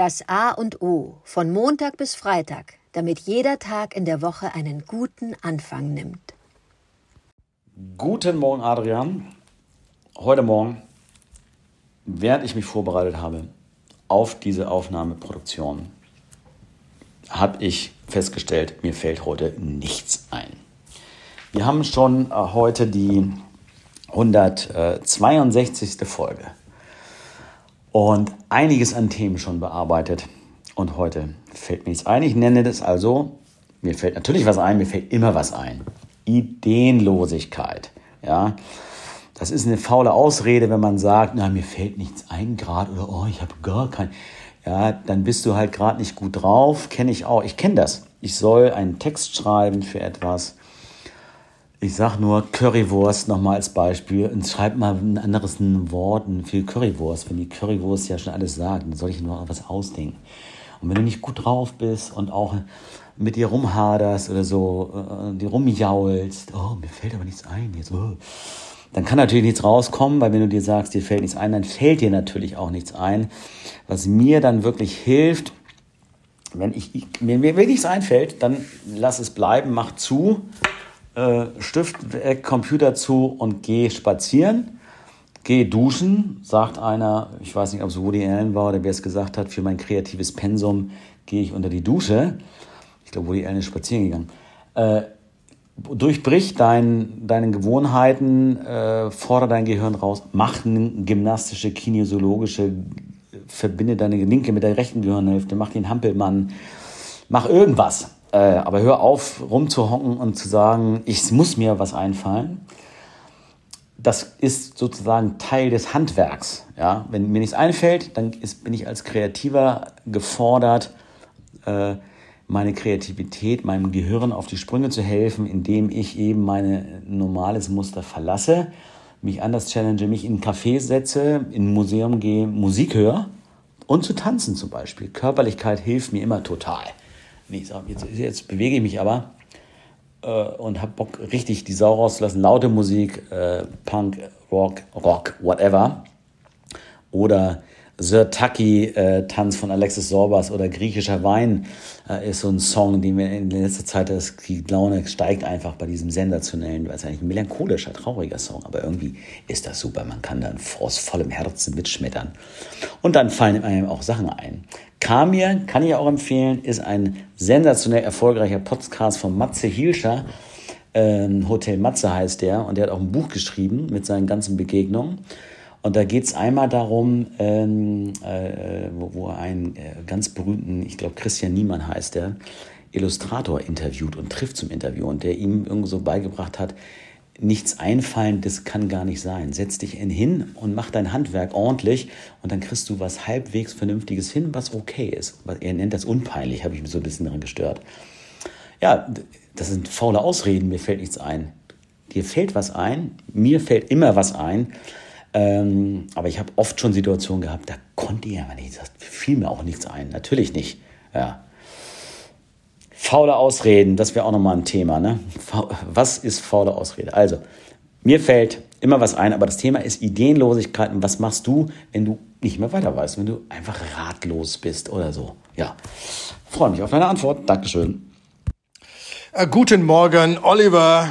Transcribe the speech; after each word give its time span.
Das 0.00 0.26
A 0.28 0.52
und 0.52 0.80
O 0.80 1.18
von 1.24 1.52
Montag 1.52 1.98
bis 1.98 2.14
Freitag, 2.14 2.78
damit 2.92 3.18
jeder 3.18 3.58
Tag 3.58 3.94
in 3.94 4.06
der 4.06 4.22
Woche 4.22 4.54
einen 4.54 4.86
guten 4.86 5.36
Anfang 5.42 5.92
nimmt. 5.92 6.32
Guten 7.98 8.38
Morgen, 8.38 8.62
Adrian. 8.62 9.34
Heute 10.16 10.40
Morgen, 10.40 10.80
während 12.06 12.46
ich 12.46 12.54
mich 12.54 12.64
vorbereitet 12.64 13.18
habe 13.18 13.44
auf 14.08 14.40
diese 14.40 14.70
Aufnahmeproduktion, 14.70 15.90
habe 17.28 17.62
ich 17.62 17.92
festgestellt, 18.08 18.82
mir 18.82 18.94
fällt 18.94 19.26
heute 19.26 19.52
nichts 19.58 20.28
ein. 20.30 20.48
Wir 21.52 21.66
haben 21.66 21.84
schon 21.84 22.30
äh, 22.30 22.34
heute 22.34 22.86
die 22.86 23.30
162. 24.08 26.08
Folge 26.08 26.52
und 27.92 28.32
einiges 28.48 28.94
an 28.94 29.10
Themen 29.10 29.38
schon 29.38 29.60
bearbeitet. 29.60 30.28
Und 30.74 30.96
heute 30.96 31.34
fällt 31.52 31.84
mir 31.84 31.90
nichts 31.90 32.06
ein. 32.06 32.22
Ich 32.22 32.34
nenne 32.34 32.62
das 32.62 32.82
also, 32.82 33.38
mir 33.82 33.94
fällt 33.94 34.14
natürlich 34.14 34.46
was 34.46 34.58
ein, 34.58 34.78
mir 34.78 34.86
fällt 34.86 35.12
immer 35.12 35.34
was 35.34 35.52
ein. 35.52 35.82
Ideenlosigkeit. 36.24 37.90
Ja, 38.22 38.54
das 39.34 39.50
ist 39.50 39.66
eine 39.66 39.78
faule 39.78 40.12
Ausrede, 40.12 40.68
wenn 40.68 40.80
man 40.80 40.98
sagt, 40.98 41.34
na, 41.34 41.48
mir 41.48 41.62
fällt 41.62 41.96
nichts 41.96 42.26
ein 42.28 42.56
gerade 42.56 42.92
oder 42.92 43.08
oh, 43.08 43.26
ich 43.28 43.40
habe 43.40 43.54
gar 43.62 43.90
kein. 43.90 44.10
Ja, 44.66 44.92
dann 44.92 45.24
bist 45.24 45.46
du 45.46 45.54
halt 45.54 45.72
gerade 45.72 45.98
nicht 45.98 46.14
gut 46.14 46.42
drauf. 46.42 46.90
Kenne 46.90 47.10
ich 47.10 47.24
auch. 47.24 47.42
Ich 47.42 47.56
kenne 47.56 47.76
das. 47.76 48.06
Ich 48.20 48.36
soll 48.36 48.70
einen 48.70 48.98
Text 48.98 49.34
schreiben 49.34 49.82
für 49.82 50.00
etwas 50.00 50.56
ich 51.82 51.94
sag 51.94 52.18
nur 52.18 52.46
Currywurst 52.52 53.28
nochmal 53.28 53.56
als 53.56 53.70
Beispiel 53.70 54.26
und 54.26 54.46
schreib 54.46 54.76
mal 54.76 54.94
ein 54.94 55.16
anderes 55.16 55.56
Wort 55.58 56.26
für 56.44 56.62
Currywurst. 56.62 57.30
Wenn 57.30 57.38
die 57.38 57.48
Currywurst 57.48 58.08
ja 58.10 58.18
schon 58.18 58.34
alles 58.34 58.56
sagt, 58.56 58.82
dann 58.82 58.92
soll 58.92 59.08
ich 59.08 59.22
nur 59.22 59.42
was 59.48 59.66
ausdenken. 59.66 60.18
Und 60.82 60.90
wenn 60.90 60.96
du 60.96 61.02
nicht 61.02 61.22
gut 61.22 61.44
drauf 61.44 61.72
bist 61.72 62.14
und 62.14 62.30
auch 62.30 62.54
mit 63.16 63.36
dir 63.36 63.46
rumhaderst 63.46 64.28
oder 64.28 64.44
so, 64.44 64.90
äh, 64.94 65.36
die 65.38 65.46
rumjaulst, 65.46 66.52
oh, 66.54 66.76
mir 66.78 66.88
fällt 66.88 67.14
aber 67.14 67.24
nichts 67.24 67.46
ein 67.46 67.72
jetzt, 67.76 67.92
oh. 67.92 68.16
dann 68.92 69.04
kann 69.06 69.16
natürlich 69.16 69.44
nichts 69.44 69.64
rauskommen, 69.64 70.20
weil 70.20 70.32
wenn 70.32 70.40
du 70.40 70.48
dir 70.48 70.62
sagst, 70.62 70.92
dir 70.92 71.02
fällt 71.02 71.22
nichts 71.22 71.36
ein, 71.36 71.52
dann 71.52 71.64
fällt 71.64 72.02
dir 72.02 72.10
natürlich 72.10 72.58
auch 72.58 72.70
nichts 72.70 72.94
ein. 72.94 73.30
Was 73.88 74.06
mir 74.06 74.42
dann 74.42 74.64
wirklich 74.64 74.96
hilft, 74.96 75.52
wenn 76.52 76.74
ich, 76.74 76.90
mir, 77.20 77.38
mir 77.38 77.54
nichts 77.54 77.86
einfällt, 77.86 78.42
dann 78.42 78.64
lass 78.86 79.18
es 79.18 79.30
bleiben, 79.30 79.70
mach 79.70 79.96
zu 79.96 80.42
äh, 81.14 81.46
Stift 81.58 82.12
weg, 82.12 82.42
Computer 82.42 82.94
zu 82.94 83.26
und 83.26 83.62
geh 83.62 83.90
spazieren. 83.90 84.78
Geh 85.42 85.64
duschen, 85.64 86.40
sagt 86.42 86.78
einer, 86.78 87.30
ich 87.40 87.54
weiß 87.54 87.72
nicht, 87.72 87.82
ob 87.82 87.88
es 87.88 87.98
Woody 87.98 88.24
Allen 88.26 88.54
war 88.54 88.68
oder 88.68 88.84
wer 88.84 88.90
es 88.90 89.02
gesagt 89.02 89.38
hat, 89.38 89.48
für 89.48 89.62
mein 89.62 89.78
kreatives 89.78 90.32
Pensum 90.32 90.90
gehe 91.24 91.42
ich 91.42 91.52
unter 91.52 91.70
die 91.70 91.82
Dusche. 91.82 92.38
Ich 93.04 93.10
glaube, 93.10 93.28
Woody 93.28 93.46
Allen 93.46 93.56
ist 93.56 93.64
spazieren 93.64 94.04
gegangen. 94.04 94.28
Äh, 94.74 95.02
durchbrich 95.76 96.54
dein, 96.54 97.26
deine 97.26 97.50
Gewohnheiten, 97.50 98.58
äh, 98.58 99.10
fordere 99.10 99.48
dein 99.48 99.64
Gehirn 99.64 99.94
raus, 99.94 100.22
mach 100.32 100.64
eine 100.66 100.90
gymnastische, 100.90 101.70
kinesiologische, 101.70 102.72
verbinde 103.46 103.96
deine 103.96 104.16
linke 104.16 104.52
mit 104.52 104.62
der 104.62 104.76
rechten 104.76 105.02
Gehirnhälfte, 105.02 105.56
mach 105.56 105.70
den 105.70 105.88
Hampelmann, 105.88 106.50
mach 107.28 107.48
irgendwas. 107.48 108.10
Äh, 108.32 108.36
aber 108.36 108.80
hör 108.80 109.00
auf, 109.00 109.42
rumzuhocken 109.50 110.16
und 110.16 110.34
zu 110.34 110.48
sagen, 110.48 111.02
ich 111.04 111.30
muss 111.32 111.56
mir 111.56 111.78
was 111.78 111.94
einfallen. 111.94 112.60
Das 113.98 114.36
ist 114.38 114.78
sozusagen 114.78 115.38
Teil 115.38 115.70
des 115.70 115.92
Handwerks. 115.92 116.64
Ja? 116.76 117.06
Wenn 117.10 117.30
mir 117.30 117.40
nichts 117.40 117.54
einfällt, 117.54 118.16
dann 118.16 118.32
ist, 118.32 118.64
bin 118.64 118.72
ich 118.72 118.86
als 118.86 119.04
Kreativer 119.04 119.86
gefordert, 120.06 120.94
äh, 121.66 121.96
meine 122.46 122.72
Kreativität, 122.72 123.64
meinem 123.64 123.92
Gehirn 123.92 124.32
auf 124.32 124.46
die 124.46 124.56
Sprünge 124.56 124.88
zu 124.88 125.02
helfen, 125.02 125.46
indem 125.46 125.90
ich 125.90 126.18
eben 126.18 126.42
mein 126.42 127.02
normales 127.06 127.68
Muster 127.68 128.02
verlasse, 128.02 128.68
mich 129.22 129.42
anders 129.42 129.68
challenge, 129.68 130.06
mich 130.08 130.24
in 130.24 130.36
ein 130.36 130.40
Café 130.40 130.80
setze, 130.80 131.46
in 131.52 131.68
ein 131.68 131.74
Museum 131.74 132.18
gehe, 132.18 132.46
Musik 132.46 132.94
höre 132.94 133.28
und 133.86 134.04
zu 134.04 134.14
tanzen 134.14 134.56
zum 134.56 134.70
Beispiel. 134.70 135.08
Körperlichkeit 135.08 135.78
hilft 135.78 136.12
mir 136.12 136.22
immer 136.22 136.42
total 136.42 136.84
nee, 137.50 137.64
sag, 137.64 137.88
jetzt, 137.88 138.06
jetzt 138.14 138.48
bewege 138.48 138.76
ich 138.76 138.82
mich 138.82 139.00
aber 139.00 139.30
äh, 140.22 140.28
und 140.28 140.80
habe 140.80 140.92
Bock, 140.92 141.18
richtig 141.32 141.64
die 141.64 141.72
Sau 141.72 141.94
rauszulassen. 141.94 142.40
Laute 142.40 142.68
Musik, 142.68 143.30
äh, 143.30 143.64
Punk, 143.84 144.18
Rock, 144.50 144.82
Rock, 144.94 145.34
whatever. 145.40 146.04
Oder 147.10 147.62
Sir 148.02 148.30
Tucky 148.30 148.86
äh, 148.86 149.22
von 149.52 149.70
Alexis 149.70 150.08
Sorbas 150.08 150.50
oder 150.50 150.70
Griechischer 150.70 151.22
Wein 151.22 151.66
äh, 152.08 152.30
ist 152.30 152.40
so 152.40 152.48
ein 152.48 152.58
Song, 152.58 153.02
den 153.02 153.18
wir 153.18 153.30
in 153.30 153.50
letzter 153.50 153.84
Zeit, 153.84 154.08
das, 154.08 154.36
die 154.36 154.64
Laune 154.66 155.06
steigt 155.06 155.44
einfach 155.44 155.74
bei 155.74 155.84
diesem 155.84 156.10
sensationellen, 156.10 156.88
weil 156.88 156.94
es 156.94 157.04
eigentlich 157.04 157.20
ein 157.20 157.28
melancholischer, 157.28 157.92
trauriger 157.92 158.38
Song, 158.38 158.64
aber 158.64 158.82
irgendwie 158.82 159.16
ist 159.48 159.66
das 159.66 159.80
super. 159.80 160.04
Man 160.04 160.22
kann 160.22 160.40
dann 160.40 160.56
aus 160.80 160.98
vollem 160.98 161.28
Herzen 161.28 161.74
mitschmettern. 161.74 162.32
Und 163.02 163.16
dann 163.16 163.28
fallen 163.28 163.62
einem 163.62 163.86
auch 163.86 164.00
Sachen 164.00 164.30
ein. 164.30 164.64
Kamir, 165.00 165.60
kann 165.66 165.82
ich 165.82 165.94
auch 165.94 166.08
empfehlen, 166.08 166.64
ist 166.64 166.80
ein 166.80 167.16
sensationell 167.36 168.02
erfolgreicher 168.02 168.60
Podcast 168.60 169.18
von 169.18 169.36
Matze 169.36 169.66
Hielscher. 169.66 170.24
Ähm, 170.94 171.50
Hotel 171.50 171.76
Matze 171.76 172.14
heißt 172.14 172.40
der 172.40 172.64
und 172.64 172.78
der 172.78 172.84
hat 172.84 172.90
auch 172.92 173.00
ein 173.00 173.12
Buch 173.12 173.28
geschrieben 173.28 173.88
mit 173.90 174.06
seinen 174.06 174.26
ganzen 174.26 174.56
Begegnungen. 174.56 175.18
Und 175.82 175.96
da 175.96 176.04
geht 176.04 176.24
es 176.24 176.34
einmal 176.34 176.68
darum, 176.68 177.28
ähm, 177.38 178.12
äh, 178.22 178.88
wo, 178.94 179.14
wo 179.14 179.28
er 179.28 179.38
einen 179.38 179.76
äh, 179.76 179.94
ganz 180.06 180.28
berühmten, 180.28 180.84
ich 180.84 180.98
glaube 180.98 181.14
Christian 181.14 181.54
Niemann 181.54 181.86
heißt 181.86 182.14
der, 182.14 182.36
Illustrator 182.92 183.60
interviewt 183.60 184.16
und 184.16 184.30
trifft 184.30 184.56
zum 184.56 184.70
Interview 184.70 185.06
und 185.06 185.22
der 185.22 185.38
ihm 185.38 185.64
irgendwie 185.64 185.88
so 185.88 186.00
beigebracht 186.00 186.58
hat, 186.58 186.74
nichts 187.38 187.78
einfallen, 187.78 188.40
das 188.42 188.64
kann 188.64 188.88
gar 188.88 189.04
nicht 189.04 189.20
sein. 189.20 189.52
Setz 189.52 189.78
dich 189.78 189.92
hin 189.92 190.50
und 190.54 190.74
mach 190.74 190.90
dein 190.90 191.12
Handwerk 191.12 191.54
ordentlich 191.54 192.08
und 192.42 192.52
dann 192.52 192.60
kriegst 192.60 192.90
du 192.90 193.00
was 193.00 193.26
halbwegs 193.26 193.72
Vernünftiges 193.72 194.30
hin, 194.30 194.50
was 194.52 194.74
okay 194.74 195.08
ist. 195.08 195.38
Er 195.60 195.72
nennt 195.72 195.94
das 195.94 196.04
unpeinlich, 196.04 196.64
habe 196.64 196.74
ich 196.74 196.82
mich 196.82 196.90
so 196.90 196.98
ein 196.98 197.02
bisschen 197.02 197.24
daran 197.26 197.40
gestört. 197.40 197.80
Ja, 198.82 199.08
das 199.56 199.68
sind 199.68 199.88
faule 199.88 200.20
Ausreden, 200.20 200.68
mir 200.68 200.78
fällt 200.78 201.00
nichts 201.00 201.16
ein. 201.16 201.52
Dir 202.12 202.24
fällt 202.24 202.54
was 202.54 202.70
ein, 202.70 203.12
mir 203.32 203.60
fällt 203.60 203.90
immer 203.90 204.16
was 204.16 204.34
ein. 204.34 204.72
Ähm, 205.32 206.08
aber 206.14 206.28
ich 206.28 206.38
habe 206.38 206.52
oft 206.56 206.80
schon 206.80 206.92
Situationen 206.92 207.40
gehabt, 207.42 207.70
da 207.70 207.74
konnte 207.94 208.28
ich 208.28 208.40
aber 208.40 208.54
nicht, 208.54 208.80
das 208.80 208.90
fiel 208.98 209.36
mir 209.36 209.50
auch 209.50 209.62
nichts 209.62 209.86
ein. 209.86 210.08
Natürlich 210.08 210.52
nicht. 210.52 210.80
Ja. 211.14 211.44
Faule 212.90 213.36
Ausreden, 213.36 213.96
das 213.96 214.14
wäre 214.14 214.24
auch 214.24 214.32
nochmal 214.32 214.56
ein 214.56 214.64
Thema. 214.64 215.00
Ne? 215.00 215.20
Was 215.92 216.18
ist 216.18 216.40
faule 216.40 216.74
Ausrede? 216.74 217.14
Also, 217.14 217.38
mir 218.02 218.20
fällt 218.20 218.62
immer 218.80 219.00
was 219.00 219.14
ein, 219.14 219.32
aber 219.32 219.46
das 219.46 219.56
Thema 219.56 219.80
ist 219.80 220.02
Ideenlosigkeit. 220.02 220.90
Und 220.90 221.02
was 221.02 221.18
machst 221.18 221.46
du, 221.46 221.68
wenn 221.92 222.04
du 222.04 222.18
nicht 222.42 222.58
mehr 222.58 222.72
weiter 222.72 222.96
weißt, 222.96 223.18
wenn 223.18 223.26
du 223.26 223.42
einfach 223.48 223.78
ratlos 223.96 224.58
bist 224.58 224.90
oder 224.90 225.12
so? 225.12 225.36
Ja, 225.56 225.76
freue 226.48 226.70
mich 226.70 226.82
auf 226.82 226.90
deine 226.90 227.06
Antwort. 227.06 227.48
Dankeschön. 227.48 228.10
Äh, 229.32 229.46
guten 229.46 229.84
Morgen, 229.84 230.38
Oliver. 230.42 231.10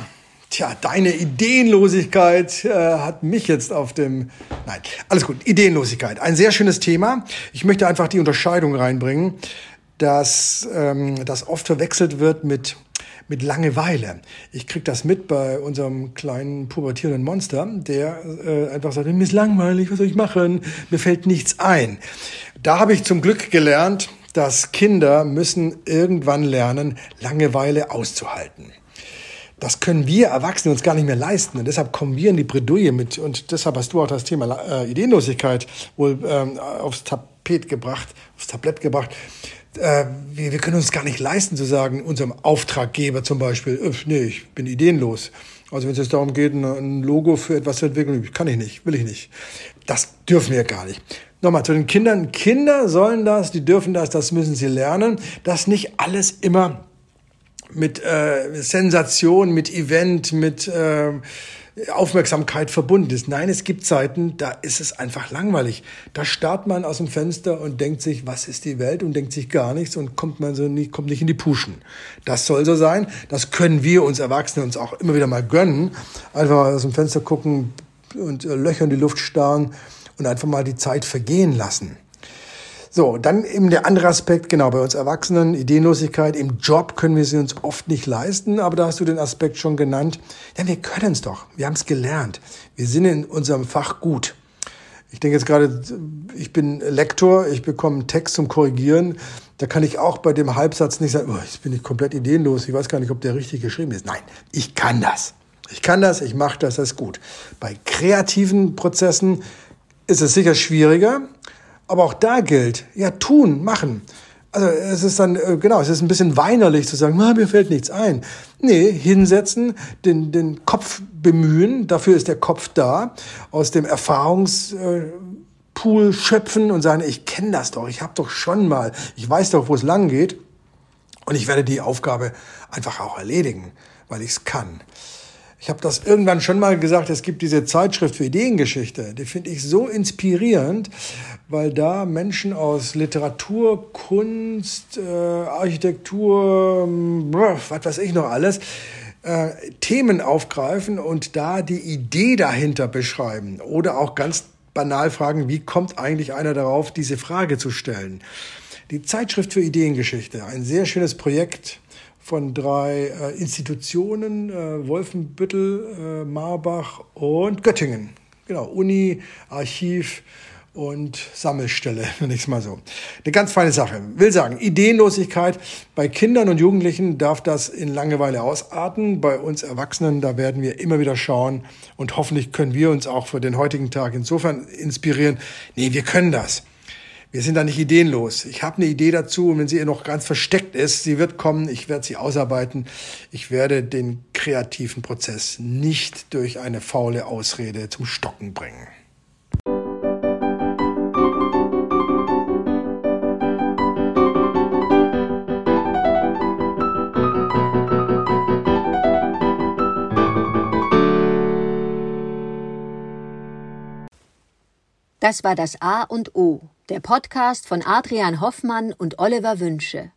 Tja, 0.60 0.76
deine 0.82 1.16
Ideenlosigkeit 1.16 2.66
äh, 2.66 2.74
hat 2.74 3.24
mich 3.24 3.48
jetzt 3.48 3.72
auf 3.72 3.94
dem. 3.94 4.30
Nein, 4.68 4.82
alles 5.08 5.26
gut. 5.26 5.48
Ideenlosigkeit. 5.48 6.20
Ein 6.20 6.36
sehr 6.36 6.52
schönes 6.52 6.82
Thema. 6.82 7.24
Ich 7.54 7.64
möchte 7.64 7.88
einfach 7.88 8.10
die 8.10 8.20
Unterscheidung 8.20 8.76
reinbringen, 8.76 9.36
dass 10.00 10.68
ähm, 10.76 11.24
das 11.24 11.48
oft 11.48 11.66
verwechselt 11.66 12.20
wird 12.20 12.44
mit 12.44 12.76
mit 13.30 13.42
Langeweile. 13.42 14.20
Ich 14.52 14.68
krieg 14.68 14.84
das 14.84 15.06
mit 15.06 15.30
bei 15.30 15.60
unserem 15.60 16.14
kleinen 16.14 16.68
pubertierenden 16.68 17.24
Monster, 17.24 17.66
der 17.66 18.22
äh, 18.46 18.68
einfach 18.68 18.92
sagt, 18.92 19.08
mir 19.08 19.24
ist 19.24 19.32
langweilig, 19.32 19.90
was 19.90 20.00
soll 20.00 20.08
ich 20.08 20.16
machen? 20.16 20.60
Mir 20.90 21.00
fällt 21.00 21.26
nichts 21.26 21.60
ein. 21.60 22.00
Da 22.62 22.80
habe 22.80 22.92
ich 22.92 23.06
zum 23.06 23.22
Glück 23.22 23.50
gelernt, 23.50 24.10
dass 24.34 24.74
Kinder 24.74 25.24
müssen 25.24 25.78
irgendwann 25.86 26.44
lernen, 26.44 26.98
Langeweile 27.22 27.92
auszuhalten. 27.92 28.74
Das 29.60 29.80
können 29.80 30.08
wir 30.08 30.28
Erwachsene 30.28 30.72
uns 30.72 30.84
gar 30.84 30.96
nicht 30.96 31.06
mehr 31.06 31.16
leisten. 31.16 31.58
Und 31.58 31.68
deshalb 31.68 31.92
kommen 31.92 32.16
wir 32.16 32.30
in 32.30 32.38
die 32.38 32.44
Bredouille 32.44 32.92
mit. 32.92 33.18
Und 33.18 33.52
deshalb 33.52 33.76
hast 33.78 33.94
du 33.94 34.02
auch 34.02 34.08
das 34.08 34.24
Thema 34.24 34.60
äh, 34.70 34.90
Ideenlosigkeit 34.90 35.68
wohl 35.98 36.18
ähm, 36.26 36.58
aufs 36.60 37.04
Tapet 37.04 37.68
gebracht, 37.68 38.08
aufs 38.38 38.48
Tablett 38.48 38.82
gebracht. 38.82 39.10
Äh, 39.78 40.06
wir, 40.32 40.52
wir 40.52 40.60
können 40.60 40.78
uns 40.78 40.92
gar 40.92 41.04
nicht 41.04 41.20
leisten 41.20 41.58
zu 41.58 41.66
sagen, 41.66 42.04
unserem 42.04 42.34
Auftraggeber 42.42 43.24
zum 43.24 43.40
Beispiel, 43.40 43.80
äh, 43.84 43.92
nee, 44.06 44.24
ich 44.24 44.50
bin 44.50 44.66
ideenlos. 44.66 45.32
Also 45.72 45.86
wenn 45.86 45.92
es 45.92 46.00
jetzt 46.00 46.14
darum 46.14 46.34
geht, 46.34 46.54
ein 46.54 47.04
Logo 47.04 47.36
für 47.36 47.58
etwas 47.58 47.78
zu 47.78 47.86
entwickeln, 47.88 48.32
kann 48.34 48.48
ich 48.48 48.58
nicht, 48.58 48.86
will 48.86 48.96
ich 48.96 49.04
nicht. 49.04 49.30
Das 49.86 50.10
dürfen 50.28 50.54
wir 50.54 50.64
gar 50.64 50.86
nicht. 50.86 51.02
Nochmal 51.42 51.64
zu 51.64 51.74
den 51.74 51.86
Kindern. 51.86 52.32
Kinder 52.32 52.90
sollen 52.90 53.24
das, 53.24 53.52
die 53.52 53.64
dürfen 53.64 53.94
das, 53.94 54.10
das 54.10 54.32
müssen 54.32 54.56
sie 54.56 54.68
lernen, 54.68 55.20
dass 55.44 55.68
nicht 55.68 55.94
alles 55.98 56.32
immer 56.32 56.86
mit 57.74 58.04
äh, 58.04 58.62
Sensation, 58.62 59.52
mit 59.52 59.74
Event, 59.74 60.34
mit 60.34 60.68
äh, 60.68 61.12
Aufmerksamkeit 61.94 62.72
verbunden 62.72 63.12
ist. 63.12 63.28
Nein, 63.28 63.48
es 63.48 63.64
gibt 63.64 63.86
Zeiten, 63.86 64.36
da 64.38 64.52
ist 64.52 64.82
es 64.82 64.92
einfach 65.00 65.32
langweilig. 65.32 65.84
Da 66.14 66.26
starrt 66.26 66.68
man 66.68 66.84
aus 66.84 66.98
dem 66.98 67.08
Fenster 67.08 67.62
und 67.62 67.80
denkt 67.80 68.02
sich, 68.02 68.28
was 68.28 68.48
ist 68.48 68.66
die 68.66 68.80
Welt 68.80 69.02
und 69.02 69.14
denkt 69.14 69.32
sich 69.32 69.50
gar 69.50 69.74
nichts 69.74 69.96
und 69.96 70.16
kommt 70.16 70.40
man 70.40 70.56
so 70.56 70.68
nicht, 70.68 70.92
kommt 70.92 71.10
nicht 71.10 71.22
in 71.22 71.28
die 71.28 71.34
Puschen. 71.34 71.76
Das 72.26 72.46
soll 72.46 72.66
so 72.66 72.76
sein. 72.76 73.08
Das 73.30 73.52
können 73.52 73.84
wir 73.84 74.04
uns 74.04 74.20
Erwachsene 74.20 74.66
uns 74.66 74.78
auch 74.78 74.94
immer 74.94 75.16
wieder 75.16 75.28
mal 75.28 75.44
gönnen. 75.44 75.92
Einfach 76.34 76.66
aus 76.66 76.82
dem 76.82 76.92
Fenster 76.92 77.22
gucken 77.22 77.74
und 78.16 78.46
äh, 78.46 78.56
Löcher 78.56 78.84
in 78.84 78.90
die 78.90 78.96
Luft 78.96 79.20
starren 79.20 79.74
und 80.18 80.26
einfach 80.26 80.48
mal 80.48 80.64
die 80.64 80.76
Zeit 80.76 81.06
vergehen 81.06 81.56
lassen. 81.56 81.98
So, 82.92 83.18
dann 83.18 83.44
eben 83.44 83.70
der 83.70 83.86
andere 83.86 84.08
Aspekt, 84.08 84.50
genau, 84.50 84.72
bei 84.72 84.80
uns 84.80 84.96
Erwachsenen, 84.96 85.54
Ideenlosigkeit. 85.54 86.36
Im 86.36 86.58
Job 86.58 86.96
können 86.96 87.16
wir 87.16 87.26
sie 87.26 87.38
uns 87.38 87.56
oft 87.62 87.88
nicht 87.88 88.08
leisten, 88.08 88.60
aber 88.60 88.76
da 88.76 88.88
hast 88.88 89.00
du 89.00 89.06
den 89.06 89.20
Aspekt 89.20 89.58
schon 89.58 89.78
genannt. 89.78 90.20
Ja, 90.58 90.66
wir 90.66 90.78
können 90.78 91.12
es 91.12 91.22
doch. 91.22 91.46
Wir 91.56 91.68
haben 91.68 91.76
es 91.76 91.86
gelernt. 91.86 92.42
Wir 92.76 92.88
sind 92.88 93.06
in 93.06 93.26
unserem 93.26 93.66
Fach 93.66 94.00
gut. 94.00 94.34
Ich 95.12 95.20
denke 95.20 95.38
jetzt 95.38 95.46
gerade, 95.46 95.82
ich 96.36 96.52
bin 96.52 96.80
Lektor, 96.80 97.48
ich 97.48 97.62
bekomme 97.62 97.98
einen 97.98 98.08
Text 98.08 98.36
zum 98.36 98.48
Korrigieren. 98.48 99.18
Da 99.58 99.68
kann 99.68 99.84
ich 99.84 100.00
auch 100.00 100.20
bei 100.20 100.34
dem 100.34 100.56
Halbsatz 100.56 101.00
nicht 101.00 101.12
sagen, 101.12 101.32
oh, 101.32 101.40
jetzt 101.42 101.62
bin 101.62 101.74
ich 101.74 101.84
komplett 101.84 102.14
ideenlos, 102.14 102.68
ich 102.68 102.74
weiß 102.74 102.90
gar 102.90 103.00
nicht, 103.00 103.12
ob 103.12 103.22
der 103.22 103.36
richtig 103.36 103.62
geschrieben 103.62 103.92
ist. 103.92 104.06
Nein, 104.06 104.22
ich 104.52 104.74
kann 104.74 105.02
das. 105.02 105.34
Ich 105.72 105.82
kann 105.82 106.02
das, 106.02 106.22
ich 106.22 106.34
mache 106.34 106.58
das, 106.58 106.76
das 106.76 106.92
ist 106.92 106.96
gut. 106.96 107.20
Bei 107.60 107.76
kreativen 107.86 108.76
Prozessen 108.76 109.44
ist 110.08 110.22
es 110.22 110.34
sicher 110.34 110.56
schwieriger, 110.56 111.22
aber 111.90 112.04
auch 112.04 112.14
da 112.14 112.42
gilt, 112.42 112.86
ja, 112.96 113.12
tun, 113.12 113.64
machen. 113.64 114.02
Also 114.52 114.68
es 114.68 115.04
ist 115.04 115.20
dann, 115.20 115.36
äh, 115.36 115.58
genau, 115.60 115.82
es 115.82 115.90
ist 115.90 116.02
ein 116.02 116.08
bisschen 116.08 116.38
weinerlich 116.38 116.88
zu 116.88 116.96
sagen, 116.96 117.18
mir 117.18 117.48
fällt 117.48 117.70
nichts 117.70 117.90
ein. 117.90 118.22
Nee, 118.60 118.92
hinsetzen, 118.92 119.76
den, 120.06 120.32
den 120.32 120.66
Kopf 120.66 121.02
bemühen, 121.22 121.88
dafür 121.88 122.16
ist 122.16 122.28
der 122.28 122.36
Kopf 122.36 122.70
da, 122.74 123.16
aus 123.52 123.72
dem 123.72 123.86
Erfahrungspool 123.86 126.14
schöpfen 126.14 126.72
und 126.72 126.84
sagen, 126.84 127.04
ich 127.06 127.26
kenne 127.26 127.52
das 127.52 127.72
doch, 127.72 127.88
ich 127.88 128.02
habe 128.02 128.14
doch 128.16 128.30
schon 128.30 128.68
mal, 128.68 128.92
ich 129.16 129.30
weiß 129.30 129.52
doch, 129.52 129.68
wo 129.68 129.76
es 129.76 129.84
lang 129.84 130.10
geht 130.10 130.40
und 131.26 131.36
ich 131.36 131.48
werde 131.48 131.64
die 131.64 131.82
Aufgabe 131.82 132.32
einfach 132.72 133.00
auch 133.00 133.18
erledigen, 133.18 133.72
weil 134.10 134.22
ich 134.22 134.32
es 134.32 134.44
kann. 134.46 134.82
Ich 135.62 135.70
habe 135.70 135.82
das 135.82 136.04
irgendwann 136.06 136.40
schon 136.40 136.58
mal 136.58 136.80
gesagt, 136.80 137.10
es 137.10 137.22
gibt 137.22 137.42
diese 137.42 137.66
Zeitschrift 137.66 138.16
für 138.16 138.24
Ideengeschichte. 138.24 139.14
Die 139.14 139.26
finde 139.26 139.50
ich 139.50 139.62
so 139.62 139.88
inspirierend, 139.88 140.90
weil 141.50 141.74
da 141.74 142.06
Menschen 142.06 142.54
aus 142.54 142.96
Literatur, 142.96 143.92
Kunst, 143.92 144.98
äh, 144.98 145.02
Architektur, 145.02 146.88
was 146.88 147.86
weiß 147.86 147.98
ich 147.98 148.14
noch 148.14 148.30
alles, 148.30 148.62
äh, 149.24 149.50
Themen 149.82 150.22
aufgreifen 150.22 150.98
und 150.98 151.36
da 151.36 151.62
die 151.62 151.80
Idee 151.80 152.38
dahinter 152.38 152.88
beschreiben. 152.88 153.60
Oder 153.60 153.98
auch 153.98 154.16
ganz 154.16 154.46
banal 154.74 155.12
fragen, 155.12 155.50
wie 155.50 155.60
kommt 155.60 156.00
eigentlich 156.00 156.34
einer 156.34 156.54
darauf, 156.54 156.94
diese 156.94 157.18
Frage 157.18 157.58
zu 157.58 157.70
stellen. 157.70 158.22
Die 158.92 159.02
Zeitschrift 159.02 159.52
für 159.52 159.62
Ideengeschichte, 159.62 160.46
ein 160.46 160.64
sehr 160.64 160.86
schönes 160.86 161.16
Projekt 161.16 161.82
von 162.20 162.54
drei 162.54 163.08
äh, 163.08 163.38
Institutionen, 163.40 164.50
äh, 164.50 164.88
Wolfenbüttel, 164.88 166.24
äh, 166.24 166.26
Marbach 166.26 167.02
und 167.16 167.64
Göttingen. 167.64 168.10
Genau, 168.46 168.66
Uni, 168.66 169.22
Archiv 169.50 170.24
und 170.74 171.20
Sammelstelle, 171.34 172.06
nenne 172.20 172.34
ich 172.34 172.42
es 172.42 172.48
mal 172.48 172.62
so. 172.62 172.80
Eine 173.24 173.32
ganz 173.32 173.52
feine 173.52 173.72
Sache. 173.72 174.02
Will 174.16 174.32
sagen, 174.32 174.60
Ideenlosigkeit. 174.60 175.60
Bei 175.96 176.08
Kindern 176.08 176.50
und 176.50 176.60
Jugendlichen 176.60 177.18
darf 177.18 177.42
das 177.42 177.70
in 177.70 177.90
Langeweile 177.94 178.42
ausarten. 178.42 179.22
Bei 179.22 179.38
uns 179.38 179.64
Erwachsenen, 179.64 180.22
da 180.22 180.38
werden 180.38 180.62
wir 180.62 180.80
immer 180.80 181.00
wieder 181.00 181.16
schauen 181.16 181.66
und 181.98 182.18
hoffentlich 182.18 182.52
können 182.52 182.74
wir 182.74 182.92
uns 182.92 183.08
auch 183.08 183.28
für 183.28 183.42
den 183.42 183.58
heutigen 183.58 183.92
Tag 183.92 184.14
insofern 184.14 184.68
inspirieren. 184.68 185.38
Nee, 185.76 185.94
wir 185.94 186.04
können 186.04 186.32
das. 186.32 186.64
Wir 187.32 187.44
sind 187.44 187.54
da 187.54 187.64
nicht 187.64 187.78
ideenlos. 187.78 188.46
Ich 188.46 188.64
habe 188.64 188.78
eine 188.78 188.88
Idee 188.88 189.12
dazu 189.12 189.52
und 189.52 189.60
wenn 189.60 189.68
sie 189.68 189.86
noch 189.86 190.04
ganz 190.04 190.26
versteckt 190.26 190.74
ist, 190.74 191.04
sie 191.04 191.20
wird 191.20 191.38
kommen, 191.38 191.70
ich 191.70 191.88
werde 191.88 192.04
sie 192.04 192.16
ausarbeiten. 192.16 192.88
Ich 193.30 193.52
werde 193.52 193.84
den 193.84 194.26
kreativen 194.34 195.04
Prozess 195.04 195.60
nicht 195.60 196.34
durch 196.34 196.60
eine 196.60 196.82
faule 196.82 197.28
Ausrede 197.28 197.88
zum 197.90 198.08
Stocken 198.08 198.56
bringen. 198.56 198.88
Das 215.20 215.44
war 215.44 215.54
das 215.54 215.80
A 215.80 216.02
und 216.02 216.34
O 216.34 216.62
der 216.90 217.00
Podcast 217.00 217.68
von 217.68 217.84
Adrian 217.84 218.42
Hoffmann 218.42 218.94
und 218.94 219.20
Oliver 219.20 219.60
Wünsche. 219.60 220.12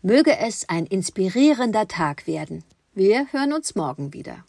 Möge 0.00 0.38
es 0.38 0.68
ein 0.68 0.86
inspirierender 0.86 1.86
Tag 1.86 2.26
werden. 2.26 2.64
Wir 2.94 3.26
hören 3.32 3.52
uns 3.52 3.74
morgen 3.74 4.14
wieder. 4.14 4.44